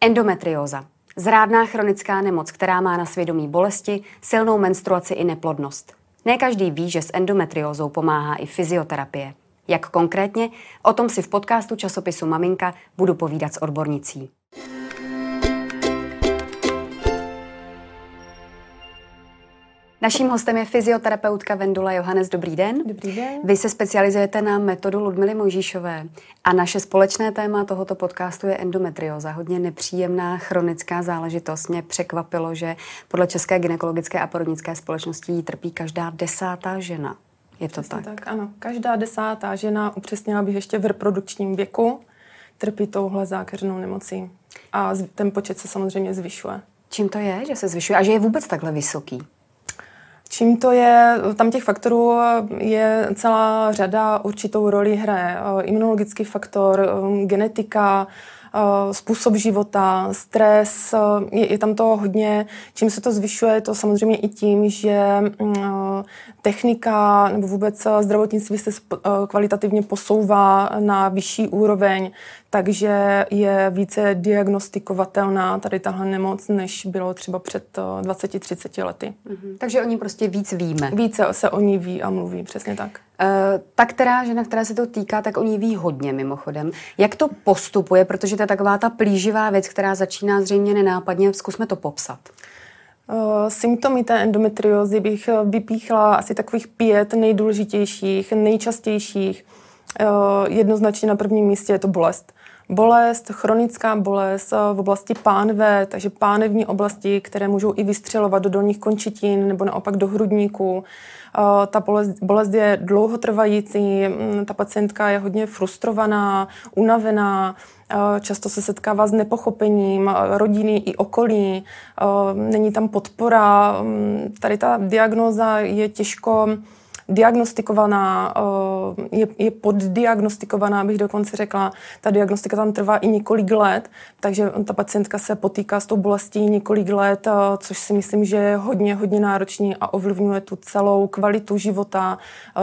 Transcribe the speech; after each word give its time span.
Endometrióza. 0.00 0.84
Zrádná 1.16 1.66
chronická 1.66 2.22
nemoc, 2.22 2.52
která 2.52 2.80
má 2.80 2.96
na 2.96 3.04
svědomí 3.04 3.48
bolesti, 3.48 4.02
silnou 4.20 4.58
menstruaci 4.58 5.14
i 5.14 5.24
neplodnost. 5.24 5.94
Ne 6.24 6.36
každý 6.36 6.70
ví, 6.70 6.90
že 6.90 7.02
s 7.02 7.10
endometriózou 7.14 7.88
pomáhá 7.88 8.34
i 8.34 8.46
fyzioterapie. 8.46 9.34
Jak 9.68 9.88
konkrétně? 9.88 10.50
O 10.82 10.92
tom 10.92 11.08
si 11.08 11.22
v 11.22 11.28
podcastu 11.28 11.76
časopisu 11.76 12.26
Maminka 12.26 12.74
budu 12.96 13.14
povídat 13.14 13.54
s 13.54 13.62
odbornicí. 13.62 14.30
Naším 20.00 20.28
hostem 20.28 20.56
je 20.56 20.64
fyzioterapeutka 20.64 21.54
Vendula 21.54 21.92
Johannes. 21.92 22.28
Dobrý 22.28 22.56
den. 22.56 22.82
Dobrý 22.86 23.16
den. 23.16 23.40
Vy 23.44 23.56
se 23.56 23.68
specializujete 23.68 24.42
na 24.42 24.58
metodu 24.58 25.00
Ludmily 25.00 25.34
Mojžíšové 25.34 26.06
a 26.44 26.52
naše 26.52 26.80
společné 26.80 27.32
téma 27.32 27.64
tohoto 27.64 27.94
podcastu 27.94 28.46
je 28.46 28.56
endometrioza. 28.56 29.30
Hodně 29.30 29.58
nepříjemná 29.58 30.38
chronická 30.38 31.02
záležitost. 31.02 31.68
Mě 31.68 31.82
překvapilo, 31.82 32.54
že 32.54 32.76
podle 33.08 33.26
České 33.26 33.58
gynekologické 33.58 34.20
a 34.20 34.26
porodnické 34.26 34.76
společnosti 34.76 35.32
jí 35.32 35.42
trpí 35.42 35.70
každá 35.70 36.10
desátá 36.10 36.80
žena. 36.80 37.16
Je 37.60 37.68
to 37.68 37.82
Přesně 37.82 38.02
tak? 38.02 38.04
tak? 38.04 38.28
Ano, 38.28 38.50
každá 38.58 38.96
desátá 38.96 39.56
žena, 39.56 39.96
upřesnila 39.96 40.42
bych 40.42 40.54
ještě 40.54 40.78
v 40.78 40.86
reprodukčním 40.86 41.56
věku, 41.56 42.00
trpí 42.58 42.86
touhle 42.86 43.26
zákeřnou 43.26 43.78
nemocí. 43.78 44.30
A 44.72 44.92
ten 45.14 45.30
počet 45.30 45.58
se 45.58 45.68
samozřejmě 45.68 46.14
zvyšuje. 46.14 46.60
Čím 46.90 47.08
to 47.08 47.18
je, 47.18 47.44
že 47.46 47.56
se 47.56 47.68
zvyšuje 47.68 47.96
a 47.98 48.02
že 48.02 48.12
je 48.12 48.18
vůbec 48.18 48.46
takhle 48.46 48.72
vysoký? 48.72 49.22
Čím 50.28 50.56
to 50.56 50.72
je, 50.72 51.14
tam 51.36 51.50
těch 51.50 51.62
faktorů 51.62 52.18
je 52.58 53.08
celá 53.14 53.72
řada, 53.72 54.24
určitou 54.24 54.70
roli 54.70 54.96
hraje 54.96 55.36
imunologický 55.62 56.24
faktor, 56.24 56.88
genetika, 57.24 58.06
způsob 58.92 59.34
života, 59.34 60.08
stres, 60.12 60.94
je, 61.30 61.52
je 61.52 61.58
tam 61.58 61.74
to 61.74 61.84
hodně. 61.84 62.46
Čím 62.74 62.90
se 62.90 63.00
to 63.00 63.12
zvyšuje, 63.12 63.60
to 63.60 63.74
samozřejmě 63.74 64.16
i 64.16 64.28
tím, 64.28 64.70
že 64.70 65.22
technika 66.42 67.28
nebo 67.28 67.46
vůbec 67.46 67.86
zdravotnictví 68.00 68.58
se 68.58 68.70
kvalitativně 69.28 69.82
posouvá 69.82 70.70
na 70.78 71.08
vyšší 71.08 71.48
úroveň, 71.48 72.10
takže 72.50 73.26
je 73.30 73.70
více 73.70 74.14
diagnostikovatelná 74.14 75.58
tady 75.58 75.80
tahle 75.80 76.06
nemoc, 76.06 76.48
než 76.48 76.86
bylo 76.86 77.14
třeba 77.14 77.38
před 77.38 77.78
20-30 78.02 78.84
lety. 78.84 79.14
Mm-hmm. 79.26 79.58
Takže 79.58 79.82
o 79.82 79.84
ní 79.84 79.96
prostě 79.96 80.28
víc 80.28 80.52
víme. 80.52 80.90
Více 80.94 81.26
se 81.30 81.50
o 81.50 81.60
ní 81.60 81.78
ví 81.78 82.02
a 82.02 82.10
mluví, 82.10 82.42
přesně 82.42 82.76
tak. 82.76 83.00
Uh, 83.22 83.60
ta, 83.74 83.86
která 83.86 84.24
žena, 84.24 84.44
která 84.44 84.64
se 84.64 84.74
to 84.74 84.86
týká, 84.86 85.22
tak 85.22 85.36
o 85.36 85.42
ní 85.42 85.58
ví 85.58 85.76
hodně 85.76 86.12
mimochodem. 86.12 86.70
Jak 86.98 87.16
to 87.16 87.28
postupuje, 87.44 88.04
protože 88.04 88.36
to 88.36 88.42
je 88.42 88.46
taková 88.46 88.78
ta 88.78 88.90
plíživá 88.90 89.50
věc, 89.50 89.68
která 89.68 89.94
začíná 89.94 90.40
zřejmě 90.40 90.74
nenápadně. 90.74 91.34
Zkusme 91.34 91.66
to 91.66 91.76
popsat. 91.76 92.18
Uh, 93.06 93.48
symptomy 93.48 94.04
té 94.04 94.18
endometriózy 94.22 95.00
bych 95.00 95.28
vypíchla 95.44 96.14
asi 96.14 96.34
takových 96.34 96.68
pět 96.68 97.14
nejdůležitějších, 97.14 98.32
nejčastějších. 98.32 99.44
Jednoznačně 100.48 101.08
na 101.08 101.16
prvním 101.16 101.46
místě 101.46 101.72
je 101.72 101.78
to 101.78 101.88
bolest 101.88 102.32
bolest, 102.68 103.30
chronická 103.32 103.96
bolest 103.96 104.50
v 104.50 104.80
oblasti 104.80 105.14
pánve, 105.14 105.86
takže 105.86 106.10
pánevní 106.10 106.66
oblasti, 106.66 107.20
které 107.20 107.48
můžou 107.48 107.72
i 107.76 107.84
vystřelovat 107.84 108.42
do 108.42 108.50
dolních 108.50 108.78
končetin 108.78 109.48
nebo 109.48 109.64
naopak 109.64 109.96
do 109.96 110.06
hrudníku. 110.06 110.84
Ta 111.70 111.80
bolest, 111.80 112.22
bolest 112.22 112.54
je 112.54 112.78
dlouhotrvající, 112.82 114.08
mm, 114.08 114.44
ta 114.44 114.54
pacientka 114.54 115.08
je 115.08 115.18
hodně 115.18 115.46
frustrovaná, 115.46 116.48
unavená, 116.74 117.56
často 118.20 118.48
se 118.48 118.62
setkává 118.62 119.06
s 119.06 119.12
nepochopením 119.12 120.10
rodiny 120.30 120.76
i 120.76 120.96
okolí, 120.96 121.64
není 122.34 122.72
tam 122.72 122.88
podpora. 122.88 123.76
Mm, 123.82 124.34
tady 124.40 124.58
ta 124.58 124.78
diagnóza 124.82 125.58
je 125.58 125.88
těžko 125.88 126.48
diagnostikovaná, 127.08 128.34
je, 129.12 129.28
je 129.38 129.50
poddiagnostikovaná, 129.50 130.84
bych 130.84 130.98
dokonce 130.98 131.36
řekla. 131.36 131.72
Ta 132.00 132.10
diagnostika 132.10 132.56
tam 132.56 132.72
trvá 132.72 132.96
i 132.96 133.08
několik 133.08 133.50
let, 133.50 133.90
takže 134.20 134.52
ta 134.64 134.72
pacientka 134.72 135.18
se 135.18 135.34
potýká 135.34 135.80
s 135.80 135.86
tou 135.86 135.96
bolestí 135.96 136.40
několik 136.40 136.88
let, 136.88 137.28
což 137.58 137.78
si 137.78 137.92
myslím, 137.92 138.24
že 138.24 138.36
je 138.36 138.56
hodně, 138.56 138.94
hodně 138.94 139.20
náročný 139.20 139.76
a 139.80 139.94
ovlivňuje 139.94 140.40
tu 140.40 140.56
celou 140.56 141.06
kvalitu 141.06 141.58
života, 141.58 142.18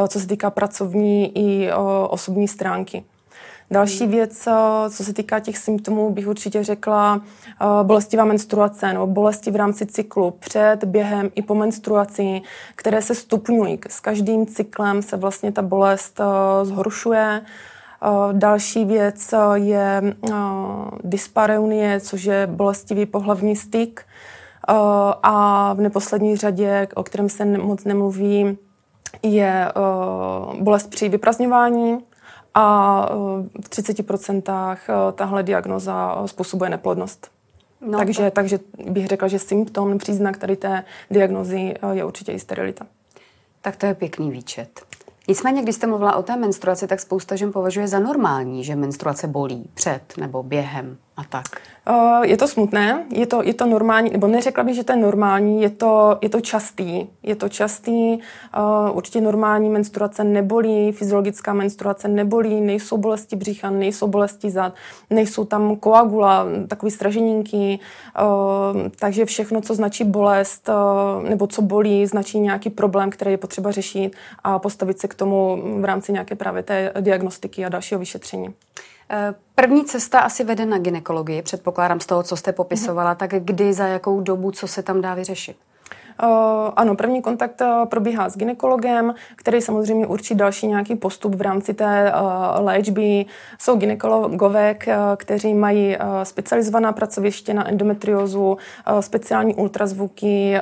co 0.07 0.19
se 0.19 0.27
týká 0.27 0.49
pracovní 0.49 1.31
i 1.37 1.71
osobní 2.09 2.47
stránky. 2.47 3.03
Další 3.71 4.03
hmm. 4.03 4.11
věc, 4.11 4.47
eh, 4.47 4.89
co 4.89 5.03
se 5.03 5.13
týká 5.13 5.39
těch 5.39 5.57
symptomů, 5.57 6.09
bych 6.09 6.27
určitě 6.27 6.63
řekla 6.63 7.21
eh, 7.21 7.65
bolestivá 7.83 8.25
menstruace 8.25 8.93
nebo 8.93 9.07
bolesti 9.07 9.51
v 9.51 9.55
rámci 9.55 9.85
cyklu 9.85 10.31
před, 10.31 10.83
během 10.83 11.29
i 11.35 11.41
po 11.41 11.55
menstruaci, 11.55 12.41
které 12.75 13.01
se 13.01 13.15
stupňují. 13.15 13.79
S 13.89 13.99
každým 13.99 14.45
cyklem 14.47 15.01
se 15.01 15.17
vlastně 15.17 15.51
ta 15.51 15.61
bolest 15.61 16.19
eh, 16.19 16.65
zhoršuje. 16.65 17.41
Další 18.31 18.85
věc 18.85 19.33
je 19.53 20.15
dyspareunie, 21.03 21.99
což 21.99 22.23
je 22.23 22.47
bolestivý 22.47 23.05
pohlavní 23.05 23.55
styk. 23.55 24.05
A 25.23 25.73
v 25.73 25.81
neposlední 25.81 26.35
řadě, 26.35 26.87
o 26.95 27.03
kterém 27.03 27.29
se 27.29 27.45
moc 27.45 27.83
nemluví, 27.83 28.57
je 29.23 29.71
bolest 30.59 30.89
při 30.89 31.09
vyprazňování 31.09 31.99
a 32.55 33.07
eh, 33.09 33.13
v 33.61 33.69
30% 33.69 34.77
eh, 34.77 35.11
tahle 35.11 35.43
diagnoza 35.43 36.21
eh, 36.23 36.27
způsobuje 36.27 36.69
neplodnost. 36.69 37.31
No, 37.81 37.97
takže, 37.97 38.23
tak. 38.23 38.33
takže 38.33 38.59
bych 38.89 39.07
řekla, 39.07 39.27
že 39.27 39.39
symptom, 39.39 39.97
příznak 39.97 40.37
tady 40.37 40.55
té 40.55 40.83
diagnozy 41.11 41.73
je 41.91 42.05
určitě 42.05 42.31
i 42.31 42.39
sterilita. 42.39 42.85
Tak 43.61 43.75
to 43.75 43.85
je 43.85 43.93
pěkný 43.93 44.31
výčet. 44.31 44.81
Nicméně, 45.27 45.61
když 45.61 45.75
jste 45.75 45.87
mluvila 45.87 46.15
o 46.15 46.23
té 46.23 46.37
menstruaci, 46.37 46.87
tak 46.87 46.99
spousta 46.99 47.35
žen 47.35 47.51
považuje 47.51 47.87
za 47.87 47.99
normální, 47.99 48.63
že 48.63 48.75
menstruace 48.75 49.27
bolí 49.27 49.69
před 49.73 50.01
nebo 50.17 50.43
během 50.43 50.97
a 51.17 51.23
tak. 51.23 51.45
Uh, 51.89 52.23
je 52.23 52.37
to 52.37 52.47
smutné, 52.47 53.05
je 53.09 53.25
to, 53.25 53.43
je 53.43 53.53
to 53.53 53.65
normální, 53.65 54.09
nebo 54.09 54.27
neřekla 54.27 54.63
bych, 54.63 54.75
že 54.75 54.83
to 54.83 54.91
je 54.91 54.97
normální, 54.97 55.61
je 55.61 55.69
to, 55.69 56.17
je 56.21 56.29
to 56.29 56.41
častý. 56.41 57.07
Je 57.23 57.35
to 57.35 57.49
častý, 57.49 58.13
uh, 58.13 58.97
určitě 58.97 59.21
normální 59.21 59.69
menstruace 59.69 60.23
nebolí, 60.23 60.91
fyziologická 60.91 61.53
menstruace 61.53 62.07
nebolí, 62.07 62.61
nejsou 62.61 62.97
bolesti 62.97 63.35
břicha, 63.35 63.69
nejsou 63.69 64.07
bolesti 64.07 64.51
zad, 64.51 64.73
nejsou 65.09 65.45
tam 65.45 65.75
koagula, 65.75 66.45
takový 66.67 66.91
straženinky, 66.91 67.79
uh, 68.21 68.81
takže 68.99 69.25
všechno, 69.25 69.61
co 69.61 69.75
značí 69.75 70.03
bolest 70.03 70.69
nebo 71.29 71.47
co 71.47 71.61
bolí, 71.61 72.05
značí 72.05 72.39
nějaký 72.39 72.69
problém, 72.69 73.09
který 73.09 73.31
je 73.31 73.37
potřeba 73.37 73.71
řešit 73.71 74.15
a 74.43 74.59
postavit 74.59 74.99
se 74.99 75.07
k 75.07 75.15
tomu 75.15 75.63
v 75.81 75.85
rámci 75.85 76.11
nějaké 76.11 76.35
právě 76.35 76.63
té 76.63 76.93
diagnostiky 76.99 77.65
a 77.65 77.69
dalšího 77.69 77.99
vyšetření. 77.99 78.53
Eh, 79.09 79.35
první 79.55 79.85
cesta 79.85 80.19
asi 80.19 80.43
vede 80.43 80.65
na 80.65 80.77
ginekologii, 80.77 81.41
předpokládám 81.41 81.99
z 81.99 82.05
toho, 82.05 82.23
co 82.23 82.35
jste 82.35 82.53
popisovala, 82.53 83.13
mm-hmm. 83.13 83.17
tak 83.17 83.33
kdy, 83.43 83.73
za 83.73 83.87
jakou 83.87 84.21
dobu, 84.21 84.51
co 84.51 84.67
se 84.67 84.83
tam 84.83 85.01
dá 85.01 85.13
vyřešit? 85.13 85.57
Uh, 86.23 86.29
ano, 86.75 86.95
první 86.95 87.21
kontakt 87.21 87.61
uh, 87.61 87.85
probíhá 87.85 88.29
s 88.29 88.37
ginekologem, 88.37 89.13
který 89.35 89.61
samozřejmě 89.61 90.07
určí 90.07 90.35
další 90.35 90.67
nějaký 90.67 90.95
postup 90.95 91.35
v 91.35 91.41
rámci 91.41 91.73
té 91.73 92.13
uh, 92.13 92.65
léčby. 92.65 93.25
Jsou 93.59 93.75
ginekologové, 93.75 94.75
kteří 95.17 95.53
mají 95.53 95.97
specializovaná 96.23 96.91
pracoviště 96.91 97.53
na 97.53 97.67
endometriózu, 97.67 98.57
speciální 98.99 99.55
ultrazvuky, 99.55 100.61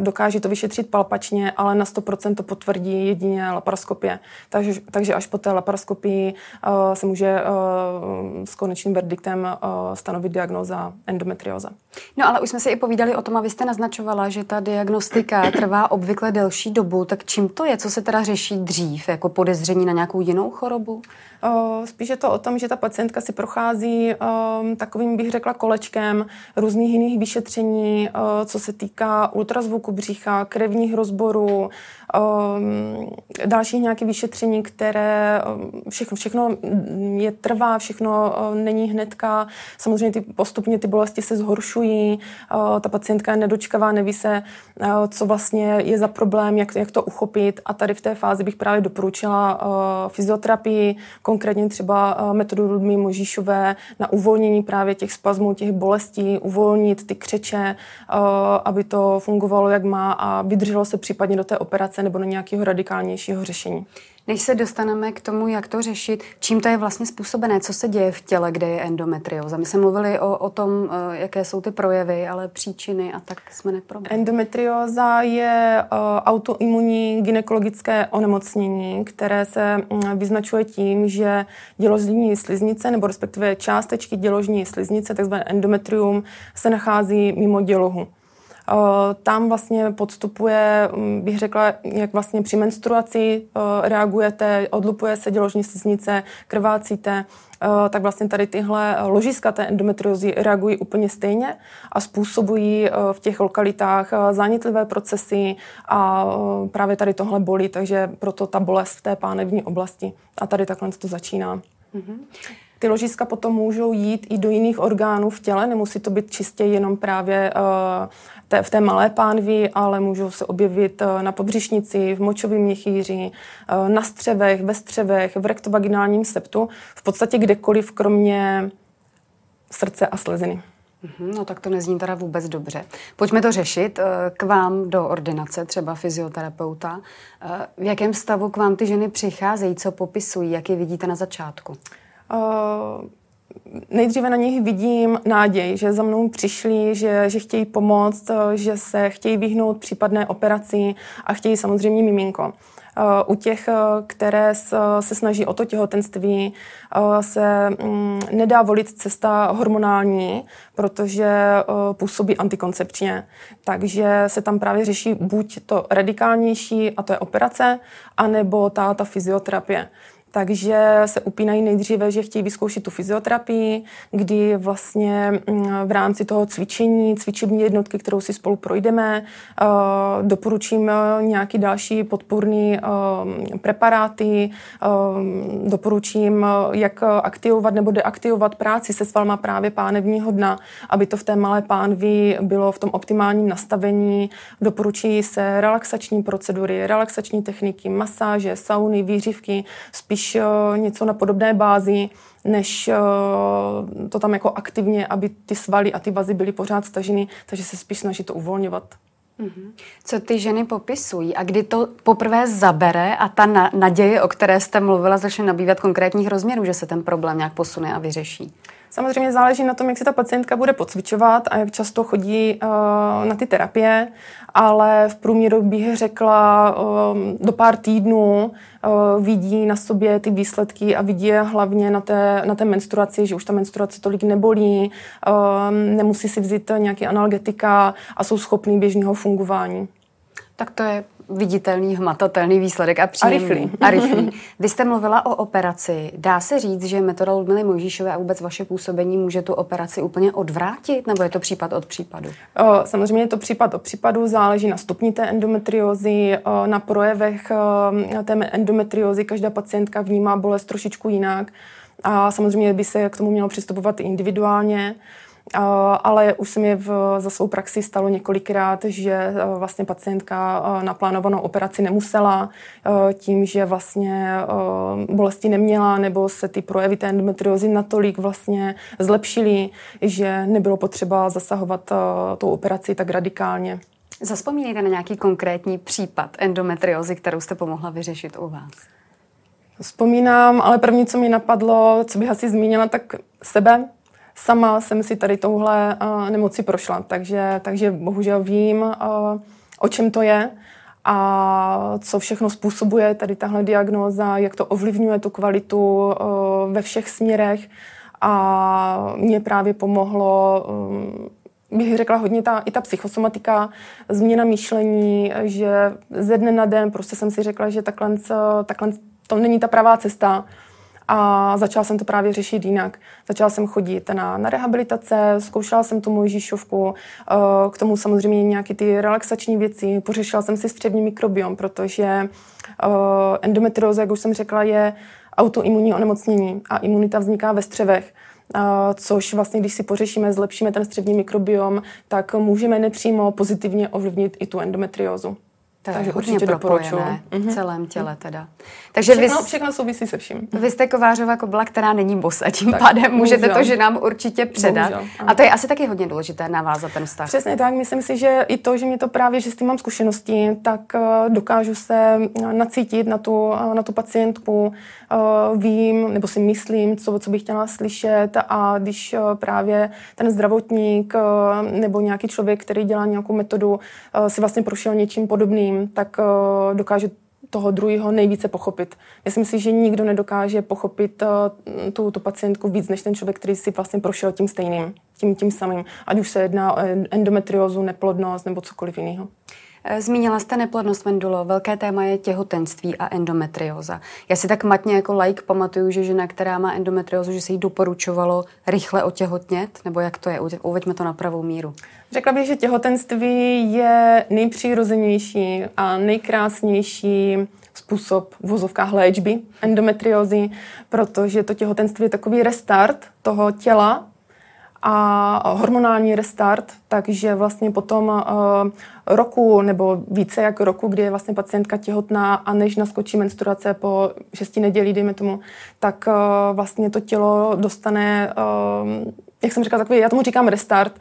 dokáží 0.00 0.40
to 0.40 0.48
vyšetřit 0.48 0.90
palpačně, 0.90 1.52
ale 1.56 1.74
na 1.74 1.84
100% 1.84 2.34
to 2.34 2.42
potvrdí 2.42 3.06
jedině 3.06 3.50
laparoskopie. 3.50 4.18
Takže, 4.48 4.80
takže 4.90 5.14
až 5.14 5.26
po 5.26 5.38
té 5.38 5.52
laparoskopii 5.52 6.34
se 6.94 7.06
může 7.06 7.40
s 8.44 8.54
konečným 8.54 8.94
verdiktem 8.94 9.48
stanovit 9.94 10.32
diagnóza 10.32 10.92
endometrióza. 11.06 11.70
No 12.16 12.28
ale 12.28 12.40
už 12.40 12.50
jsme 12.50 12.60
si 12.60 12.70
i 12.70 12.76
povídali 12.76 13.16
o 13.16 13.22
tom, 13.22 13.36
a 13.36 13.40
vy 13.40 13.50
jste 13.50 13.64
naznačovala, 13.64 14.28
že 14.28 14.44
ta 14.44 14.60
diagnostika 14.82 15.50
trvá 15.50 15.90
obvykle 15.90 16.32
delší 16.32 16.70
dobu, 16.70 17.04
tak 17.04 17.24
čím 17.24 17.48
to 17.48 17.64
je? 17.64 17.76
Co 17.76 17.90
se 17.90 18.02
teda 18.02 18.22
řeší 18.22 18.56
dřív? 18.56 19.08
Jako 19.08 19.28
podezření 19.28 19.86
na 19.86 19.92
nějakou 19.92 20.20
jinou 20.20 20.50
chorobu? 20.50 21.02
Spíš 21.84 22.08
je 22.08 22.16
to 22.16 22.32
o 22.32 22.38
tom, 22.38 22.58
že 22.58 22.68
ta 22.68 22.76
pacientka 22.76 23.20
si 23.20 23.32
prochází 23.32 24.14
takovým, 24.76 25.16
bych 25.16 25.30
řekla, 25.30 25.54
kolečkem 25.54 26.26
různých 26.56 26.92
jiných 26.92 27.18
vyšetření, 27.18 28.08
co 28.44 28.58
se 28.58 28.72
týká 28.72 29.32
ultrazvuku 29.32 29.92
břicha, 29.92 30.44
krevních 30.44 30.94
rozborů, 30.94 31.70
dalších 33.46 33.82
nějakých 33.82 34.06
vyšetření, 34.06 34.62
které 34.62 35.42
všechno, 35.88 36.16
všechno 36.16 36.50
je 37.16 37.32
trvá, 37.32 37.78
všechno 37.78 38.34
uh, 38.50 38.54
není 38.54 38.90
hnedka. 38.90 39.46
Samozřejmě 39.78 40.12
ty, 40.12 40.20
postupně 40.20 40.78
ty 40.78 40.86
bolesti 40.86 41.22
se 41.22 41.36
zhoršují, 41.36 42.18
ta 42.80 42.88
pacientka 42.88 43.32
je 43.32 43.36
nedočkavá, 43.36 43.92
neví 43.92 44.12
se, 44.12 44.42
co 45.08 45.26
vlastně 45.26 45.82
je 45.84 45.98
za 45.98 46.08
problém, 46.08 46.58
jak, 46.58 46.76
jak 46.76 46.90
to 46.90 47.02
uchopit. 47.02 47.60
A 47.64 47.74
tady 47.74 47.94
v 47.94 48.00
té 48.00 48.14
fázi 48.14 48.44
bych 48.44 48.56
právě 48.56 48.80
doporučila 48.80 49.60
fyzioterapii, 50.08 50.96
konkrétně 51.22 51.68
třeba 51.68 52.18
metodu 52.32 52.72
Ludmy 52.72 52.96
Možíšové 52.96 53.76
na 53.98 54.12
uvolnění 54.12 54.62
právě 54.62 54.94
těch 54.94 55.12
spazmů, 55.12 55.54
těch 55.54 55.72
bolestí, 55.72 56.38
uvolnit 56.38 57.06
ty 57.06 57.14
křeče, 57.14 57.76
aby 58.64 58.84
to 58.84 59.20
fungovalo, 59.20 59.68
jak 59.68 59.84
má 59.84 60.12
a 60.12 60.42
vydrželo 60.42 60.84
se 60.84 60.96
případně 60.98 61.36
do 61.36 61.44
té 61.44 61.58
operace 61.58 62.01
nebo 62.02 62.18
na 62.18 62.24
nějakého 62.24 62.64
radikálnějšího 62.64 63.44
řešení. 63.44 63.86
Než 64.26 64.42
se 64.42 64.54
dostaneme 64.54 65.12
k 65.12 65.20
tomu, 65.20 65.48
jak 65.48 65.68
to 65.68 65.82
řešit, 65.82 66.22
čím 66.40 66.60
to 66.60 66.68
je 66.68 66.76
vlastně 66.76 67.06
způsobené, 67.06 67.60
co 67.60 67.72
se 67.72 67.88
děje 67.88 68.12
v 68.12 68.20
těle, 68.20 68.52
kde 68.52 68.68
je 68.68 68.80
endometrioza. 68.80 69.56
My 69.56 69.64
jsme 69.66 69.80
mluvili 69.80 70.20
o, 70.20 70.38
o 70.38 70.50
tom, 70.50 70.70
eh, 70.90 71.16
jaké 71.18 71.44
jsou 71.44 71.60
ty 71.60 71.70
projevy, 71.70 72.28
ale 72.28 72.48
příčiny 72.48 73.12
a 73.12 73.20
tak 73.20 73.50
jsme 73.50 73.72
neprobrali. 73.72 74.20
Endometrioza 74.20 75.22
je 75.22 75.84
uh, 75.92 75.98
autoimunní 76.24 77.22
gynekologické 77.22 78.06
onemocnění, 78.06 79.04
které 79.04 79.44
se 79.44 79.76
um, 79.88 80.18
vyznačuje 80.18 80.64
tím, 80.64 81.08
že 81.08 81.46
děložní 81.78 82.36
sliznice, 82.36 82.90
nebo 82.90 83.06
respektive 83.06 83.56
částečky 83.56 84.16
děložní 84.16 84.66
sliznice, 84.66 85.14
takzvané 85.14 85.44
endometrium, 85.44 86.24
se 86.54 86.70
nachází 86.70 87.32
mimo 87.32 87.60
dělohu. 87.60 88.06
Tam 89.22 89.48
vlastně 89.48 89.90
podstupuje, 89.90 90.88
mm, 90.92 91.20
bych 91.20 91.38
řekla, 91.38 91.74
jak 91.84 92.12
vlastně 92.12 92.42
při 92.42 92.56
menstruaci 92.56 93.42
reagujete, 93.82 94.68
odlupuje 94.70 95.16
se 95.16 95.30
děložní 95.30 95.64
sliznice, 95.64 96.22
krvácíte, 96.48 97.24
tak 97.90 98.02
vlastně 98.02 98.28
tady 98.28 98.46
tyhle 98.46 98.96
ložiska 99.02 99.52
té 99.52 99.66
endometriozy 99.66 100.34
reagují 100.36 100.76
úplně 100.76 101.08
stejně 101.08 101.56
a 101.92 102.00
způsobují 102.00 102.88
v 103.12 103.20
těch 103.20 103.40
lokalitách 103.40 104.10
zánětlivé 104.30 104.84
procesy 104.84 105.56
a 105.88 106.26
právě 106.70 106.96
tady 106.96 107.14
tohle 107.14 107.40
bolí, 107.40 107.68
takže 107.68 108.10
proto 108.18 108.46
ta 108.46 108.60
bolest 108.60 108.92
v 108.96 109.02
té 109.02 109.16
pánevní 109.16 109.62
oblasti. 109.62 110.12
A 110.38 110.46
tady 110.46 110.66
takhle 110.66 110.88
to 110.92 111.08
začíná. 111.08 111.56
Mm-hmm. 111.94 112.16
Ty 112.82 112.88
ložiska 112.88 113.24
potom 113.24 113.54
můžou 113.54 113.92
jít 113.92 114.26
i 114.30 114.38
do 114.38 114.50
jiných 114.50 114.78
orgánů 114.78 115.30
v 115.30 115.40
těle, 115.40 115.66
nemusí 115.66 116.00
to 116.00 116.10
být 116.10 116.30
čistě 116.30 116.64
jenom 116.64 116.96
právě 116.96 117.52
té, 118.52 118.62
v 118.62 118.70
té 118.70 118.80
malé 118.80 119.10
pánvi, 119.10 119.70
ale 119.70 120.00
můžou 120.00 120.30
se 120.30 120.44
objevit 120.44 121.02
eh, 121.02 121.22
na 121.22 121.32
pobřišnici, 121.32 122.14
v 122.14 122.20
močovém 122.20 122.60
měchýři, 122.60 123.30
eh, 123.68 123.88
na 123.88 124.02
střevech, 124.02 124.62
ve 124.62 124.74
střevech, 124.74 125.36
v 125.36 125.46
rektovaginálním 125.46 126.24
septu, 126.24 126.68
v 126.94 127.02
podstatě 127.02 127.38
kdekoliv, 127.38 127.92
kromě 127.92 128.70
srdce 129.70 130.06
a 130.06 130.16
sleziny. 130.16 130.62
Mhm, 131.02 131.30
no 131.30 131.44
tak 131.44 131.60
to 131.60 131.70
nezní 131.70 131.98
teda 131.98 132.14
vůbec 132.14 132.48
dobře. 132.48 132.84
Pojďme 133.16 133.42
to 133.42 133.52
řešit. 133.52 133.98
Eh, 133.98 134.30
k 134.36 134.42
vám 134.42 134.90
do 134.90 135.08
ordinace, 135.08 135.64
třeba 135.64 135.94
fyzioterapeuta. 135.94 137.00
V 137.78 137.82
jakém 137.82 138.14
stavu 138.14 138.48
k 138.48 138.56
vám 138.56 138.76
ty 138.76 138.86
ženy 138.86 139.08
přicházejí? 139.08 139.74
Co 139.74 139.92
popisují? 139.92 140.50
Jak 140.50 140.70
je 140.70 140.76
vidíte 140.76 141.06
na 141.06 141.14
začátku? 141.14 141.76
Uh 142.32 143.08
nejdříve 143.90 144.30
na 144.30 144.36
nich 144.36 144.62
vidím 144.62 145.20
naděj, 145.26 145.76
že 145.76 145.92
za 145.92 146.02
mnou 146.02 146.28
přišli, 146.28 146.94
že, 146.94 147.30
že 147.30 147.38
chtějí 147.38 147.64
pomoct, 147.64 148.30
že 148.54 148.76
se 148.76 149.10
chtějí 149.10 149.36
vyhnout 149.36 149.78
případné 149.78 150.26
operaci 150.26 150.94
a 151.24 151.32
chtějí 151.32 151.56
samozřejmě 151.56 152.02
miminko. 152.02 152.52
U 153.26 153.34
těch, 153.34 153.68
které 154.06 154.54
se 155.00 155.14
snaží 155.14 155.46
o 155.46 155.52
to 155.52 155.64
těhotenství, 155.64 156.52
se 157.20 157.70
mm, 157.70 158.20
nedá 158.32 158.62
volit 158.62 158.88
cesta 158.88 159.50
hormonální, 159.50 160.44
protože 160.74 161.32
působí 161.92 162.36
antikoncepčně. 162.36 163.26
Takže 163.64 164.24
se 164.26 164.42
tam 164.42 164.58
právě 164.58 164.84
řeší 164.84 165.14
buď 165.14 165.58
to 165.66 165.86
radikálnější, 165.90 166.90
a 166.90 167.02
to 167.02 167.12
je 167.12 167.18
operace, 167.18 167.78
anebo 168.16 168.70
ta, 168.70 168.94
ta 168.94 169.04
fyzioterapie. 169.04 169.88
Takže 170.34 171.02
se 171.06 171.20
upínají 171.20 171.62
nejdříve, 171.62 172.10
že 172.10 172.22
chtějí 172.22 172.42
vyzkoušet 172.42 172.82
tu 172.82 172.90
fyzioterapii, 172.90 173.84
kdy 174.10 174.56
vlastně 174.56 175.30
mm, 175.50 175.70
v 175.84 175.90
rámci 175.90 176.24
toho 176.24 176.46
cvičení, 176.46 177.16
cvičební 177.16 177.62
jednotky, 177.62 177.98
kterou 177.98 178.20
si 178.20 178.32
spolu 178.32 178.56
projdeme, 178.56 179.24
eh, 179.60 179.64
doporučím 180.22 180.90
eh, 180.90 181.22
nějaký 181.22 181.58
další 181.58 182.04
podpůrný 182.04 182.78
eh, 182.78 183.58
preparáty, 183.58 184.50
doporučím, 185.64 186.46
jak 186.72 187.02
aktivovat 187.02 187.74
nebo 187.74 187.90
deaktivovat 187.90 188.54
práci 188.54 188.92
se 188.92 189.04
svalma 189.04 189.36
právě 189.36 189.70
pánevního 189.70 190.30
dna, 190.30 190.58
aby 190.90 191.06
to 191.06 191.16
v 191.16 191.24
té 191.24 191.36
malé 191.36 191.62
pánvi 191.62 192.38
bylo 192.40 192.72
v 192.72 192.78
tom 192.78 192.90
optimálním 192.92 193.48
nastavení. 193.48 194.30
Doporučí 194.60 195.22
se 195.22 195.60
relaxační 195.60 196.22
procedury, 196.22 196.86
relaxační 196.86 197.42
techniky, 197.42 197.88
masáže, 197.88 198.56
sauny, 198.56 199.02
výřivky, 199.02 199.64
spíš 199.92 200.21
spíš 200.22 200.36
uh, 200.36 200.78
něco 200.78 201.04
na 201.04 201.14
podobné 201.14 201.54
bázi, 201.54 202.08
než 202.44 202.88
uh, 202.88 204.08
to 204.08 204.18
tam 204.18 204.32
jako 204.32 204.52
aktivně, 204.54 205.06
aby 205.06 205.28
ty 205.28 205.54
svaly 205.54 205.92
a 205.92 205.98
ty 205.98 206.10
vazy 206.10 206.34
byly 206.34 206.52
pořád 206.52 206.84
staženy, 206.84 207.28
takže 207.46 207.64
se 207.64 207.76
spíš 207.76 207.98
snaží 207.98 208.24
to 208.24 208.34
uvolňovat. 208.34 208.94
Mm-hmm. 209.40 209.70
Co 210.04 210.20
ty 210.20 210.38
ženy 210.38 210.64
popisují 210.64 211.34
a 211.34 211.42
kdy 211.42 211.62
to 211.62 211.88
poprvé 212.02 212.46
zabere 212.46 213.16
a 213.16 213.28
ta 213.28 213.46
na- 213.46 213.70
naděje, 213.74 214.22
o 214.22 214.28
které 214.28 214.60
jste 214.60 214.80
mluvila, 214.80 215.16
začne 215.18 215.44
nabývat 215.44 215.80
konkrétních 215.80 216.28
rozměrů, 216.28 216.64
že 216.64 216.74
se 216.74 216.86
ten 216.86 217.02
problém 217.02 217.38
nějak 217.38 217.54
posune 217.54 217.94
a 217.94 217.98
vyřeší? 217.98 218.52
Samozřejmě 218.92 219.32
záleží 219.32 219.64
na 219.64 219.74
tom, 219.74 219.88
jak 219.88 219.98
si 219.98 220.04
ta 220.04 220.12
pacientka 220.12 220.56
bude 220.56 220.72
pocvičovat 220.72 221.48
a 221.50 221.56
jak 221.56 221.70
často 221.70 222.04
chodí 222.04 222.60
uh, 222.62 222.68
na 223.24 223.34
ty 223.34 223.46
terapie, 223.46 224.08
ale 224.54 225.08
v 225.08 225.14
průměru 225.14 225.62
bych 225.62 225.96
řekla 225.96 226.74
uh, 226.76 227.18
do 227.40 227.52
pár 227.52 227.76
týdnů 227.76 228.50
uh, 228.50 229.24
vidí 229.24 229.66
na 229.66 229.76
sobě 229.76 230.20
ty 230.20 230.30
výsledky 230.30 230.96
a 230.96 231.02
vidí 231.02 231.26
je 231.26 231.42
hlavně 231.42 231.90
na 231.90 232.00
té, 232.00 232.42
na 232.44 232.54
té 232.54 232.64
menstruaci, 232.64 233.26
že 233.26 233.34
už 233.34 233.44
ta 233.44 233.52
menstruace 233.52 234.00
tolik 234.00 234.22
nebolí, 234.22 234.90
nemusí 235.70 236.28
si 236.28 236.40
vzít 236.40 236.70
nějaký 236.78 237.06
analgetika 237.06 237.94
a 238.16 238.24
jsou 238.24 238.38
schopní 238.38 238.78
běžného 238.78 239.14
fungování. 239.14 239.88
Tak 240.56 240.70
to 240.70 240.82
je 240.82 241.04
viditelný, 241.28 241.96
hmatatelný 241.96 242.58
výsledek 242.58 242.98
a 242.98 243.06
příjemný. 243.06 243.46
A 243.46 243.54
rychlý. 243.54 243.70
A 243.80 243.90
rychlý. 243.90 244.30
Vy 244.58 244.68
jste 244.68 244.84
mluvila 244.84 245.26
o 245.26 245.34
operaci. 245.34 246.12
Dá 246.16 246.40
se 246.40 246.58
říct, 246.58 246.84
že 246.84 247.00
metoda 247.00 247.32
Ludmily 247.32 247.64
Mojžíšové 247.64 248.12
a 248.12 248.18
vůbec 248.18 248.40
vaše 248.40 248.64
působení 248.64 249.16
může 249.16 249.42
tu 249.42 249.52
operaci 249.52 250.02
úplně 250.02 250.32
odvrátit, 250.32 251.06
nebo 251.06 251.22
je 251.22 251.28
to 251.28 251.40
případ 251.40 251.72
od 251.72 251.86
případu? 251.86 252.28
O, 252.28 252.86
samozřejmě 252.86 253.22
je 253.22 253.28
to 253.28 253.36
případ 253.36 253.74
od 253.74 253.82
případu, 253.82 254.28
záleží 254.28 254.68
na 254.68 254.76
stupni 254.76 255.12
té 255.12 255.22
endometriózy, 255.22 256.38
o, 256.44 256.66
na 256.66 256.80
projevech 256.80 257.50
o, 257.50 258.24
té 258.24 258.32
endometriózy. 258.32 259.24
Každá 259.24 259.50
pacientka 259.50 260.02
vnímá 260.02 260.36
bolest 260.36 260.64
trošičku 260.64 261.08
jinak 261.08 261.52
a 262.02 262.30
samozřejmě 262.30 262.72
by 262.72 262.84
se 262.84 263.08
k 263.08 263.16
tomu 263.16 263.30
mělo 263.30 263.48
přistupovat 263.48 264.00
individuálně. 264.00 264.94
Ale 266.04 266.34
už 266.34 266.50
se 266.50 266.60
mi 266.60 266.76
v, 266.76 267.16
za 267.18 267.30
svou 267.30 267.48
praxi 267.48 267.82
stalo 267.82 268.08
několikrát, 268.08 268.84
že 268.84 269.12
e, 269.12 269.32
vlastně 269.58 269.84
pacientka 269.84 270.62
e, 270.80 270.84
na 270.84 270.94
plánovanou 270.94 271.40
operaci 271.40 271.82
nemusela 271.82 272.50
e, 273.10 273.14
tím, 273.14 273.46
že 273.46 273.64
vlastně 273.64 274.36
bolesti 275.08 275.48
neměla 275.48 275.98
nebo 275.98 276.28
se 276.28 276.48
ty 276.48 276.62
projevy 276.62 276.96
té 276.96 277.08
endometriozy 277.08 277.68
natolik 277.68 278.18
vlastně 278.18 278.74
zlepšily, 278.98 279.70
že 280.02 280.46
nebylo 280.46 280.76
potřeba 280.76 281.28
zasahovat 281.28 281.92
tou 282.38 282.50
operaci 282.50 282.94
tak 282.94 283.10
radikálně. 283.10 283.80
Zaspomínejte 284.20 284.82
na 284.82 284.88
nějaký 284.88 285.16
konkrétní 285.16 285.78
případ 285.78 286.36
endometriozy, 286.38 287.16
kterou 287.16 287.40
jste 287.40 287.54
pomohla 287.54 287.90
vyřešit 287.90 288.36
u 288.38 288.48
vás. 288.48 288.70
Vzpomínám, 289.80 290.60
ale 290.60 290.78
první, 290.78 291.06
co 291.06 291.18
mi 291.18 291.28
napadlo, 291.28 292.04
co 292.08 292.18
bych 292.18 292.30
asi 292.30 292.50
zmínila, 292.50 292.88
tak 292.88 293.14
sebe, 293.42 293.88
sama 294.34 294.80
jsem 294.80 295.02
si 295.02 295.16
tady 295.16 295.36
touhle 295.36 295.98
uh, 296.02 296.30
nemoci 296.30 296.62
prošla, 296.62 297.04
takže, 297.06 297.60
takže 297.64 297.90
bohužel 297.90 298.42
vím, 298.42 298.82
uh, 298.82 299.40
o 299.78 299.88
čem 299.88 300.10
to 300.10 300.22
je 300.22 300.50
a 301.04 301.98
co 302.00 302.18
všechno 302.18 302.50
způsobuje 302.50 303.14
tady 303.14 303.36
tahle 303.36 303.62
diagnóza, 303.62 304.38
jak 304.38 304.56
to 304.56 304.66
ovlivňuje 304.66 305.18
tu 305.18 305.30
kvalitu 305.30 306.06
uh, 306.06 306.72
ve 306.72 306.82
všech 306.82 307.10
směrech. 307.10 307.68
A 308.24 309.14
mě 309.16 309.40
právě 309.40 309.74
pomohlo 309.74 310.64
um, 310.68 311.30
bych 311.78 311.96
řekla 311.96 312.16
hodně 312.16 312.42
ta, 312.42 312.58
i 312.58 312.70
ta 312.70 312.80
psychosomatika, 312.80 313.70
změna 314.08 314.44
myšlení, 314.44 315.32
že 315.42 315.92
ze 316.10 316.38
dne 316.38 316.52
na 316.52 316.64
den 316.64 316.90
prostě 316.90 317.16
jsem 317.16 317.30
si 317.30 317.42
řekla, 317.42 317.70
že 317.70 317.82
takhle, 317.82 318.16
takhle 318.64 318.92
to 319.26 319.36
není 319.36 319.60
ta 319.60 319.68
pravá 319.68 319.96
cesta, 319.96 320.44
a 321.14 321.56
začala 321.56 321.84
jsem 321.84 321.98
to 321.98 322.04
právě 322.04 322.32
řešit 322.32 322.64
jinak. 322.64 322.98
Začala 323.28 323.50
jsem 323.50 323.66
chodit 323.66 324.08
na, 324.08 324.38
na 324.38 324.50
rehabilitace, 324.50 325.34
zkoušela 325.38 325.82
jsem 325.82 326.00
tu 326.00 326.10
Mojžíšovku, 326.10 326.94
eh, 326.94 327.34
k 327.70 327.78
tomu 327.78 327.96
samozřejmě 327.96 328.44
nějaké 328.44 328.74
ty 328.74 329.00
relaxační 329.00 329.56
věci, 329.56 330.00
pořešila 330.00 330.42
jsem 330.42 330.56
si 330.56 330.68
střevní 330.68 331.02
mikrobiom, 331.02 331.56
protože 331.56 332.04
eh, 332.04 332.28
endometrióza, 333.42 334.02
jak 334.02 334.10
už 334.10 334.20
jsem 334.20 334.34
řekla, 334.34 334.62
je 334.62 334.92
autoimunní 335.36 335.94
onemocnění 335.94 336.62
a 336.70 336.76
imunita 336.76 337.18
vzniká 337.18 337.52
ve 337.52 337.62
střevech. 337.62 338.14
což 338.94 339.34
vlastně, 339.34 339.60
když 339.60 339.74
si 339.74 339.82
pořešíme, 339.82 340.32
zlepšíme 340.32 340.72
ten 340.72 340.84
střevní 340.84 341.14
mikrobiom, 341.14 341.82
tak 342.08 342.34
můžeme 342.34 342.78
nepřímo 342.78 343.32
pozitivně 343.32 343.88
ovlivnit 343.88 344.36
i 344.40 344.46
tu 344.46 344.60
endometriózu. 344.60 345.36
To 345.82 345.90
je 345.90 345.94
Takže 345.94 346.12
určitě 346.12 346.46
propojené 346.46 347.22
v 347.30 347.38
mhm. 347.38 347.48
celém 347.48 347.86
těle 347.86 348.16
teda. 348.16 348.48
Takže 348.92 349.12
všechno, 349.12 349.38
vy, 349.38 349.44
všechno 349.44 349.72
souvisí 349.72 350.06
se 350.06 350.18
vším. 350.18 350.48
Vy 350.52 350.70
jste 350.70 350.86
kovářová 350.86 351.36
kobla, 351.36 351.64
která 351.64 351.92
není 351.92 352.16
bos 352.16 352.42
a 352.42 352.50
tím 352.50 352.70
tak, 352.70 352.80
pádem 352.80 353.12
můžete 353.12 353.40
bohužel. 353.40 353.56
to, 353.56 353.64
že 353.64 353.76
nám 353.76 353.96
určitě 353.96 354.46
předat. 354.46 354.90
Bohužel, 354.90 355.10
a 355.26 355.34
to 355.34 355.42
je 355.42 355.50
asi 355.50 355.68
taky 355.68 355.86
hodně 355.86 356.06
důležité 356.06 356.48
navázat 356.48 356.92
ten 356.92 357.06
vztah. 357.06 357.28
Přesně 357.28 357.56
tak, 357.56 357.74
myslím 357.74 358.02
si, 358.02 358.16
že 358.16 358.46
i 358.48 358.56
to, 358.56 358.76
že 358.76 358.86
mě 358.86 358.98
to 358.98 359.08
právě, 359.08 359.40
že 359.40 359.50
s 359.50 359.56
tím 359.56 359.66
mám 359.66 359.78
zkušenosti, 359.78 360.56
tak 360.62 360.80
uh, 360.94 361.34
dokážu 361.34 361.74
se 361.74 362.20
eh, 362.42 362.52
nacítit 362.52 363.06
na 363.06 363.18
tu, 363.18 363.48
uh, 363.48 363.74
na 363.74 363.82
tu 363.82 363.92
pacientku, 363.92 364.72
uh, 365.52 365.62
vím, 365.62 366.14
nebo 366.14 366.28
si 366.28 366.40
myslím, 366.40 366.96
co, 366.96 367.18
co 367.18 367.30
bych 367.30 367.42
chtěla 367.42 367.66
slyšet 367.66 368.30
a 368.48 368.78
když 368.78 369.14
uh, 369.14 369.34
právě 369.34 369.90
ten 370.14 370.30
zdravotník 370.30 371.14
uh, 371.14 371.80
nebo 371.80 372.00
nějaký 372.00 372.28
člověk, 372.28 372.60
který 372.60 372.84
dělá 372.84 373.06
nějakou 373.06 373.32
metodu, 373.32 373.70
uh, 373.70 374.26
si 374.26 374.40
vlastně 374.40 374.62
prošel 374.62 374.94
něčím 374.94 375.26
podobným, 375.26 375.71
tak 375.92 376.16
uh, 376.18 376.76
dokáže 376.76 377.10
toho 377.50 377.70
druhého 377.70 378.12
nejvíce 378.12 378.48
pochopit. 378.48 378.96
Myslím 379.24 379.44
si, 379.44 379.58
že 379.58 379.72
nikdo 379.72 380.04
nedokáže 380.04 380.62
pochopit 380.62 381.22
uh, 381.22 381.28
tu, 381.92 382.10
tu 382.10 382.20
pacientku 382.20 382.68
víc, 382.68 382.88
než 382.88 383.02
ten 383.02 383.14
člověk, 383.14 383.36
který 383.36 383.56
si 383.56 383.70
vlastně 383.70 384.00
prošel 384.00 384.32
tím 384.32 384.48
stejným, 384.48 384.94
tím, 385.18 385.34
tím 385.34 385.50
samým. 385.50 385.84
Ať 386.06 386.18
už 386.18 386.30
se 386.30 386.42
jedná 386.42 386.72
o 386.72 386.78
endometriózu, 387.10 387.82
neplodnost 387.82 388.46
nebo 388.46 388.60
cokoliv 388.60 388.98
jiného. 388.98 389.28
Eh, 389.84 390.02
zmínila 390.02 390.38
jste 390.38 390.56
neplodnost 390.56 391.06
Mendulo. 391.06 391.44
Velké 391.44 391.76
téma 391.76 392.04
je 392.04 392.18
těhotenství 392.18 392.96
a 392.96 393.14
endometrioza. 393.14 394.00
Já 394.28 394.36
si 394.36 394.48
tak 394.48 394.64
matně 394.64 394.94
jako 394.94 395.18
like 395.18 395.42
pamatuju, 395.42 395.90
že 395.90 396.04
žena, 396.04 396.26
která 396.26 396.58
má 396.58 396.72
endometriozu, 396.72 397.32
že 397.32 397.40
se 397.40 397.52
jí 397.52 397.58
doporučovalo 397.58 398.44
rychle 398.66 399.04
otěhotnět, 399.04 399.78
nebo 399.84 400.00
jak 400.00 400.18
to 400.18 400.30
je? 400.30 400.40
Uveďme 400.62 400.94
to 400.94 401.04
na 401.04 401.12
pravou 401.12 401.42
míru. 401.42 401.74
Řekla 402.12 402.32
bych, 402.32 402.46
že 402.46 402.56
těhotenství 402.56 403.72
je 403.72 404.24
nejpřirozenější 404.30 405.64
a 405.76 405.98
nejkrásnější 405.98 407.36
způsob 407.74 408.34
v 408.34 408.48
vozovkách 408.48 408.92
léčby 408.92 409.38
endometriózy, 409.62 410.50
protože 410.88 411.42
to 411.42 411.54
těhotenství 411.54 412.04
je 412.04 412.08
takový 412.08 412.42
restart 412.42 413.06
toho 413.22 413.52
těla 413.52 414.06
a 414.82 415.52
hormonální 415.54 416.14
restart, 416.14 416.72
takže 416.88 417.34
vlastně 417.34 417.70
potom 417.70 418.08
uh, 418.08 418.70
roku 419.06 419.62
nebo 419.62 420.04
více 420.10 420.42
jak 420.42 420.60
roku, 420.60 420.88
kdy 420.88 421.02
je 421.02 421.10
vlastně 421.10 421.34
pacientka 421.34 421.76
těhotná 421.76 422.34
a 422.34 422.54
než 422.54 422.76
naskočí 422.76 423.16
menstruace 423.16 423.74
po 423.74 424.10
šesti 424.34 424.60
nedělí, 424.60 424.92
dejme 424.92 425.14
tomu, 425.14 425.40
tak 425.78 426.04
uh, 426.08 426.56
vlastně 426.56 426.90
to 426.90 427.00
tělo 427.00 427.56
dostane, 427.60 428.34
uh, 429.04 429.12
jak 429.42 429.52
jsem 429.52 429.64
říkala, 429.64 429.84
takový, 429.84 429.98
já 429.98 430.08
tomu 430.08 430.22
říkám 430.22 430.48
restart, 430.48 430.92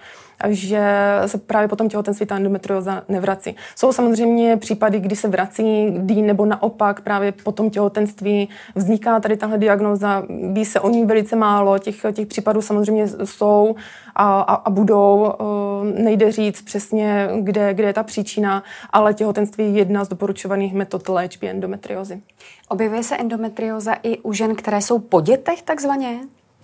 že 0.47 0.81
se 1.25 1.37
právě 1.37 1.67
potom 1.67 1.89
těhotenství 1.89 2.25
ta 2.25 2.35
endometrioza 2.35 3.03
nevrací. 3.09 3.55
Jsou 3.75 3.93
samozřejmě 3.93 4.57
případy, 4.57 4.99
kdy 4.99 5.15
se 5.15 5.27
vrací, 5.27 5.85
kdy 5.91 6.21
nebo 6.21 6.45
naopak 6.45 7.01
právě 7.01 7.31
po 7.31 7.51
tom 7.51 7.69
těhotenství 7.69 8.49
vzniká 8.75 9.19
tady 9.19 9.37
tahle 9.37 9.57
diagnoza, 9.57 10.23
ví 10.51 10.65
se 10.65 10.79
o 10.79 10.89
ní 10.89 11.05
velice 11.05 11.35
málo, 11.35 11.77
těch, 11.77 12.05
těch 12.13 12.27
případů 12.27 12.61
samozřejmě 12.61 13.07
jsou 13.07 13.75
a, 14.15 14.41
a, 14.41 14.53
a 14.53 14.69
budou, 14.69 15.33
nejde 15.83 16.31
říct 16.31 16.61
přesně, 16.61 17.29
kde, 17.41 17.73
kde 17.73 17.87
je 17.87 17.93
ta 17.93 18.03
příčina, 18.03 18.63
ale 18.89 19.13
těhotenství 19.13 19.63
je 19.63 19.69
jedna 19.69 20.03
z 20.03 20.07
doporučovaných 20.07 20.73
metod 20.73 21.09
léčby 21.09 21.49
endometriozy. 21.49 22.21
Objevuje 22.69 23.03
se 23.03 23.17
endometrioza 23.17 23.93
i 24.03 24.17
u 24.17 24.33
žen, 24.33 24.55
které 24.55 24.81
jsou 24.81 24.99
po 24.99 25.21
dětech 25.21 25.61
takzvaně? 25.61 26.19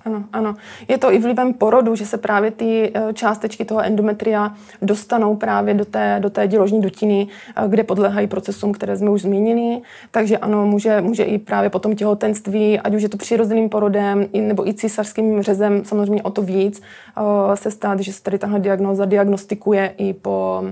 Ano, 0.08 0.24
ano. 0.34 0.56
Je 0.88 0.98
to 0.98 1.12
i 1.14 1.20
vlivem 1.20 1.54
porodu, 1.54 1.96
že 1.96 2.06
se 2.06 2.18
právě 2.18 2.52
ty 2.52 2.92
eh, 2.94 3.14
částečky 3.14 3.66
toho 3.66 3.82
endometria 3.82 4.56
dostanou 4.82 5.36
právě 5.36 5.74
do 5.74 5.86
té, 5.86 6.18
do 6.20 6.30
té 6.30 6.48
děložní 6.48 6.82
dutiny, 6.82 7.28
eh, 7.56 7.68
kde 7.68 7.84
podléhají 7.84 8.28
procesům, 8.28 8.72
které 8.72 8.98
jsme 8.98 9.10
už 9.10 9.22
zmínili. 9.22 9.82
Takže 10.12 10.38
ano, 10.38 10.66
může, 10.66 11.02
může 11.02 11.24
i 11.24 11.38
právě 11.38 11.70
po 11.70 11.80
tom 11.80 11.96
těhotenství, 11.96 12.80
ať 12.80 12.96
už 12.96 13.04
je 13.04 13.10
to 13.10 13.18
přirozeným 13.18 13.70
porodem, 13.70 14.26
nebo 14.34 14.68
i 14.68 14.74
císařským 14.74 15.42
řezem, 15.42 15.86
samozřejmě 15.86 16.24
o 16.24 16.30
to 16.30 16.42
víc, 16.42 16.82
eh, 17.18 17.56
se 17.56 17.72
stát, 17.72 18.00
že 18.00 18.14
se 18.14 18.24
tady 18.24 18.38
tahle 18.38 18.60
diagnoza 18.60 19.06
diagnostikuje 19.06 19.94
i 19.98 20.14
po 20.14 20.64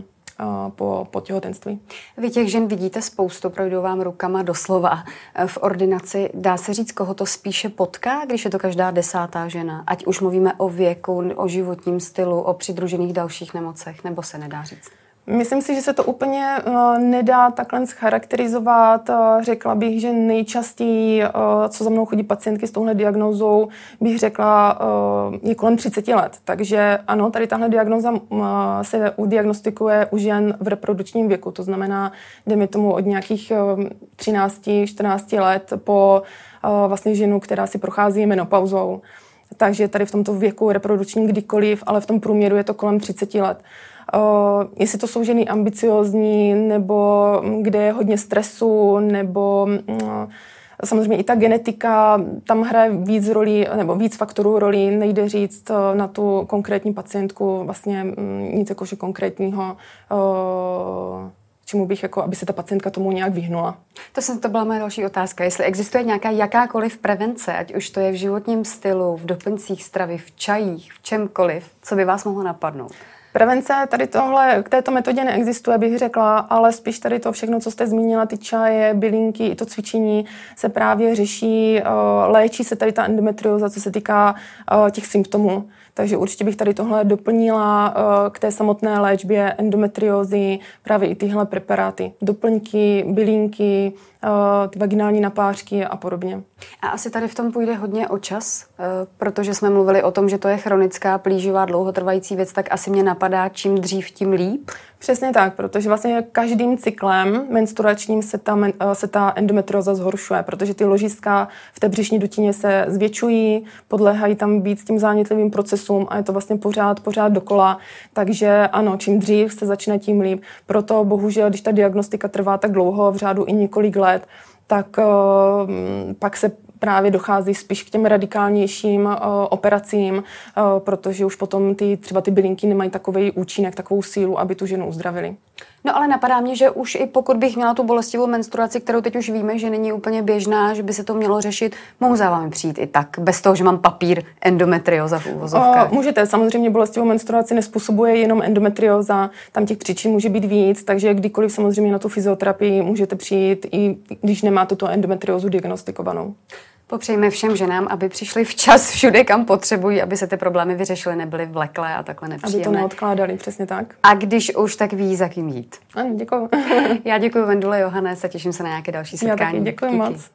po, 0.69 1.07
po 1.11 1.21
těhotenství. 1.21 1.81
Vy 2.17 2.29
těch 2.29 2.51
žen 2.51 2.67
vidíte 2.67 3.01
spoustu, 3.01 3.49
projdou 3.49 3.81
vám 3.81 4.01
rukama 4.01 4.43
doslova 4.43 5.03
v 5.47 5.57
ordinaci. 5.61 6.29
Dá 6.33 6.57
se 6.57 6.73
říct, 6.73 6.91
koho 6.91 7.13
to 7.13 7.25
spíše 7.25 7.69
potká, 7.69 8.25
když 8.25 8.45
je 8.45 8.51
to 8.51 8.59
každá 8.59 8.91
desátá 8.91 9.47
žena? 9.47 9.83
Ať 9.87 10.05
už 10.05 10.19
mluvíme 10.19 10.53
o 10.53 10.69
věku, 10.69 11.31
o 11.35 11.47
životním 11.47 11.99
stylu, 11.99 12.41
o 12.41 12.53
přidružených 12.53 13.13
dalších 13.13 13.53
nemocech, 13.53 14.03
nebo 14.03 14.23
se 14.23 14.37
nedá 14.37 14.63
říct? 14.63 14.91
Myslím 15.27 15.61
si, 15.61 15.75
že 15.75 15.81
se 15.81 15.93
to 15.93 16.03
úplně 16.03 16.55
uh, 16.67 16.97
nedá 16.97 17.51
takhle 17.51 17.85
charakterizovat. 17.85 19.09
Uh, 19.09 19.15
řekla 19.41 19.75
bych, 19.75 20.01
že 20.01 20.13
nejčastěji, 20.13 21.23
uh, 21.23 21.29
co 21.69 21.83
za 21.83 21.89
mnou 21.89 22.05
chodí 22.05 22.23
pacientky 22.23 22.67
s 22.67 22.71
touhle 22.71 22.93
diagnózou, 22.93 23.67
bych 24.01 24.19
řekla, 24.19 24.79
je 25.41 25.55
kolem 25.55 25.77
30 25.77 26.07
let. 26.07 26.37
Takže 26.43 26.99
ano, 27.07 27.31
tady 27.31 27.47
tahle 27.47 27.69
diagnóza 27.69 28.13
se 28.81 29.11
udiagnostikuje 29.15 30.07
u 30.11 30.17
žen 30.17 30.57
v 30.59 30.67
reprodukčním 30.67 31.27
věku. 31.27 31.51
To 31.51 31.63
znamená, 31.63 32.11
mi 32.55 32.67
tomu 32.67 32.93
od 32.93 33.05
nějakých 33.05 33.51
uh, 33.75 33.83
13-14 34.17 35.41
let 35.41 35.73
po 35.77 36.21
vlastně 36.87 37.15
ženu, 37.15 37.39
která 37.39 37.67
si 37.67 37.77
prochází 37.77 38.25
menopauzou. 38.25 39.01
Takže 39.57 39.87
tady 39.87 40.05
v 40.05 40.11
tomto 40.11 40.33
věku 40.33 40.71
reprodukčním 40.71 41.27
kdykoliv, 41.27 41.83
ale 41.87 42.01
v 42.01 42.05
tom 42.05 42.19
průměru 42.19 42.55
je 42.55 42.63
to 42.63 42.73
kolem 42.73 42.99
30 42.99 43.33
let. 43.33 43.57
Jestli 44.77 44.99
to 44.99 45.07
jsou 45.07 45.23
ženy 45.23 45.47
ambiciozní, 45.47 46.53
nebo 46.53 47.41
kde 47.61 47.83
je 47.83 47.91
hodně 47.91 48.17
stresu, 48.17 48.99
nebo 48.99 49.67
uh, 49.87 50.29
samozřejmě 50.85 51.17
i 51.17 51.23
ta 51.23 51.35
genetika, 51.35 52.21
tam 52.47 52.61
hraje 52.61 52.91
víc 52.91 53.29
roli, 53.29 53.67
nebo 53.75 53.95
víc 53.95 54.17
faktorů 54.17 54.59
roli, 54.59 54.91
nejde 54.91 55.29
říct 55.29 55.71
na 55.93 56.07
tu 56.07 56.45
konkrétní 56.47 56.93
pacientku 56.93 57.63
vlastně 57.63 58.05
um, 58.17 58.55
nic 58.55 58.69
jakože 58.69 58.95
konkrétního, 58.95 59.77
čemu 61.65 61.85
bych, 61.85 62.03
jako, 62.03 62.23
aby 62.23 62.35
se 62.35 62.45
ta 62.45 62.53
pacientka 62.53 62.89
tomu 62.89 63.11
nějak 63.11 63.33
vyhnula. 63.33 63.77
To, 64.13 64.21
jsem, 64.21 64.39
to 64.39 64.49
byla 64.49 64.63
moje 64.63 64.79
další 64.79 65.05
otázka. 65.05 65.43
Jestli 65.43 65.63
existuje 65.63 66.03
nějaká 66.03 66.29
jakákoliv 66.29 66.97
prevence, 66.97 67.53
ať 67.53 67.75
už 67.75 67.89
to 67.89 67.99
je 67.99 68.11
v 68.11 68.15
životním 68.15 68.65
stylu, 68.65 69.17
v 69.17 69.25
doplňcích 69.25 69.83
stravy, 69.83 70.17
v 70.17 70.31
čajích, 70.35 70.93
v 70.93 71.01
čemkoliv, 71.01 71.69
co 71.81 71.95
by 71.95 72.05
vás 72.05 72.25
mohlo 72.25 72.43
napadnout? 72.43 72.91
Prevence 73.35 73.73
tady 73.89 74.07
tohle, 74.07 74.63
k 74.63 74.69
této 74.69 74.91
metodě 74.91 75.23
neexistuje, 75.23 75.77
bych 75.77 75.97
řekla, 75.97 76.37
ale 76.37 76.71
spíš 76.71 76.99
tady 76.99 77.19
to 77.19 77.31
všechno, 77.31 77.59
co 77.59 77.71
jste 77.71 77.87
zmínila, 77.87 78.25
ty 78.25 78.37
čaje, 78.37 78.93
bylinky, 78.93 79.47
i 79.47 79.55
to 79.55 79.65
cvičení 79.65 80.25
se 80.55 80.69
právě 80.69 81.15
řeší, 81.15 81.79
eh, 81.79 81.83
léčí 82.25 82.63
se 82.63 82.75
tady 82.75 82.91
ta 82.91 83.05
endometrioza, 83.05 83.69
co 83.69 83.81
se 83.81 83.91
týká 83.91 84.35
eh, 84.87 84.91
těch 84.91 85.05
symptomů. 85.05 85.69
Takže 85.93 86.17
určitě 86.17 86.43
bych 86.43 86.55
tady 86.55 86.73
tohle 86.73 87.03
doplnila 87.03 87.93
eh, 87.97 88.29
k 88.29 88.39
té 88.39 88.51
samotné 88.51 88.99
léčbě 88.99 89.53
endometriózy 89.57 90.59
právě 90.83 91.09
i 91.09 91.15
tyhle 91.15 91.45
preparáty. 91.45 92.13
Doplňky, 92.21 93.05
bylinky, 93.07 93.93
ty 94.69 94.79
vaginální 94.79 95.21
napářky 95.21 95.85
a 95.85 95.97
podobně. 95.97 96.41
A 96.81 96.87
asi 96.87 97.09
tady 97.09 97.27
v 97.27 97.35
tom 97.35 97.51
půjde 97.51 97.73
hodně 97.73 98.07
o 98.07 98.17
čas, 98.17 98.65
eh, 98.79 98.83
protože 99.17 99.53
jsme 99.53 99.69
mluvili 99.69 100.03
o 100.03 100.11
tom, 100.11 100.29
že 100.29 100.37
to 100.37 100.47
je 100.47 100.57
chronická, 100.57 101.17
plíživá, 101.17 101.65
dlouhotrvající 101.65 102.35
věc, 102.35 102.53
tak 102.53 102.67
asi 102.71 102.89
mě 102.89 103.03
napadá, 103.03 103.49
čím 103.49 103.75
dřív, 103.75 104.11
tím 104.11 104.31
líp. 104.31 104.71
Přesně 104.99 105.31
tak, 105.33 105.55
protože 105.55 105.89
vlastně 105.89 106.23
každým 106.31 106.77
cyklem 106.77 107.45
menstruačním 107.49 108.21
se 108.21 108.37
ta, 108.37 108.57
se 108.93 109.07
ta 109.07 109.33
endometrioza 109.35 109.95
zhoršuje, 109.95 110.43
protože 110.43 110.73
ty 110.73 110.85
ložiska 110.85 111.47
v 111.73 111.79
té 111.79 111.89
břišní 111.89 112.19
dutině 112.19 112.53
se 112.53 112.85
zvětšují, 112.87 113.65
podléhají 113.87 114.35
tam 114.35 114.61
víc 114.61 114.83
tím 114.83 114.99
zánětlivým 114.99 115.51
procesům 115.51 116.07
a 116.09 116.17
je 116.17 116.23
to 116.23 116.31
vlastně 116.31 116.55
pořád, 116.57 116.99
pořád 116.99 117.31
dokola. 117.31 117.77
Takže 118.13 118.69
ano, 118.71 118.97
čím 118.97 119.19
dřív 119.19 119.53
se 119.53 119.65
začne, 119.65 119.99
tím 119.99 120.21
líp. 120.21 120.41
Proto 120.65 121.03
bohužel, 121.03 121.49
když 121.49 121.61
ta 121.61 121.71
diagnostika 121.71 122.27
trvá 122.27 122.57
tak 122.57 122.71
dlouho, 122.71 123.11
v 123.11 123.15
řádu 123.15 123.45
i 123.47 123.53
několik 123.53 123.95
let, 123.95 124.27
tak 124.67 124.97
uh, 124.97 126.13
pak 126.19 126.37
se 126.37 126.51
právě 126.79 127.11
dochází 127.11 127.55
spíš 127.55 127.83
k 127.83 127.89
těm 127.89 128.05
radikálnějším 128.05 129.05
uh, 129.05 129.11
operacím, 129.49 130.15
uh, 130.15 130.23
protože 130.79 131.25
už 131.25 131.35
potom 131.35 131.75
ty 131.75 131.97
třeba 131.97 132.21
ty 132.21 132.31
bylinky 132.31 132.67
nemají 132.67 132.89
takový 132.89 133.31
účinek, 133.31 133.75
takovou 133.75 134.01
sílu, 134.01 134.39
aby 134.39 134.55
tu 134.55 134.65
ženu 134.65 134.87
uzdravili. 134.87 135.35
No 135.83 135.97
ale 135.97 136.07
napadá 136.07 136.39
mě, 136.39 136.55
že 136.55 136.69
už 136.69 136.95
i 136.95 137.07
pokud 137.07 137.37
bych 137.37 137.55
měla 137.55 137.73
tu 137.73 137.83
bolestivou 137.83 138.27
menstruaci, 138.27 138.81
kterou 138.81 139.01
teď 139.01 139.15
už 139.15 139.29
víme, 139.29 139.59
že 139.59 139.69
není 139.69 139.93
úplně 139.93 140.23
běžná, 140.23 140.73
že 140.73 140.83
by 140.83 140.93
se 140.93 141.03
to 141.03 141.13
mělo 141.13 141.41
řešit, 141.41 141.75
mohu 141.99 142.15
za 142.15 142.29
vámi 142.29 142.49
přijít 142.49 142.77
i 142.79 142.87
tak, 142.87 143.07
bez 143.19 143.41
toho, 143.41 143.55
že 143.55 143.63
mám 143.63 143.77
papír 143.77 144.23
endometrioza 144.41 145.19
v 145.19 145.27
úvozovkách. 145.27 145.91
můžete, 145.91 146.25
samozřejmě 146.25 146.69
bolestivou 146.69 147.05
menstruaci 147.05 147.53
nespůsobuje 147.53 148.17
jenom 148.17 148.41
endometrioza, 148.41 149.29
tam 149.51 149.65
těch 149.65 149.77
příčin 149.77 150.11
může 150.11 150.29
být 150.29 150.45
víc, 150.45 150.83
takže 150.83 151.13
kdykoliv 151.13 151.51
samozřejmě 151.51 151.91
na 151.91 151.99
tu 151.99 152.09
fyzioterapii 152.09 152.81
můžete 152.81 153.15
přijít, 153.15 153.65
i 153.71 153.97
když 154.21 154.41
nemáte 154.41 154.75
tu 154.75 154.87
endometriozu 154.87 155.49
diagnostikovanou. 155.49 156.35
Popřejme 156.87 157.29
všem 157.29 157.55
ženám, 157.55 157.87
aby 157.89 158.09
přišli 158.09 158.45
včas 158.45 158.91
všude, 158.91 159.23
kam 159.23 159.45
potřebují, 159.45 160.01
aby 160.01 160.17
se 160.17 160.27
ty 160.27 160.37
problémy 160.37 160.75
vyřešily, 160.75 161.15
nebyly 161.15 161.45
vleklé 161.45 161.95
a 161.95 162.03
takhle 162.03 162.29
nepříjemné. 162.29 162.67
Aby 162.67 162.75
to 162.75 162.81
neodkládali, 162.81 163.37
přesně 163.37 163.65
tak. 163.65 163.95
A 164.03 164.13
když 164.13 164.55
už, 164.55 164.75
tak 164.75 164.93
ví, 164.93 165.15
za 165.15 165.29
kým 165.29 165.49
jít. 165.49 165.75
Ano, 165.95 166.09
děkuji. 166.15 166.49
Já 167.05 167.17
děkuji 167.17 167.45
Vendule 167.45 167.79
Johannes 167.79 168.23
a 168.23 168.27
těším 168.27 168.53
se 168.53 168.63
na 168.63 168.69
nějaké 168.69 168.91
další 168.91 169.17
setkání. 169.17 169.39
Já 169.39 169.45
taky 169.47 169.59
děkuji 169.59 169.91
Díky. 169.91 169.97
moc. 169.97 170.29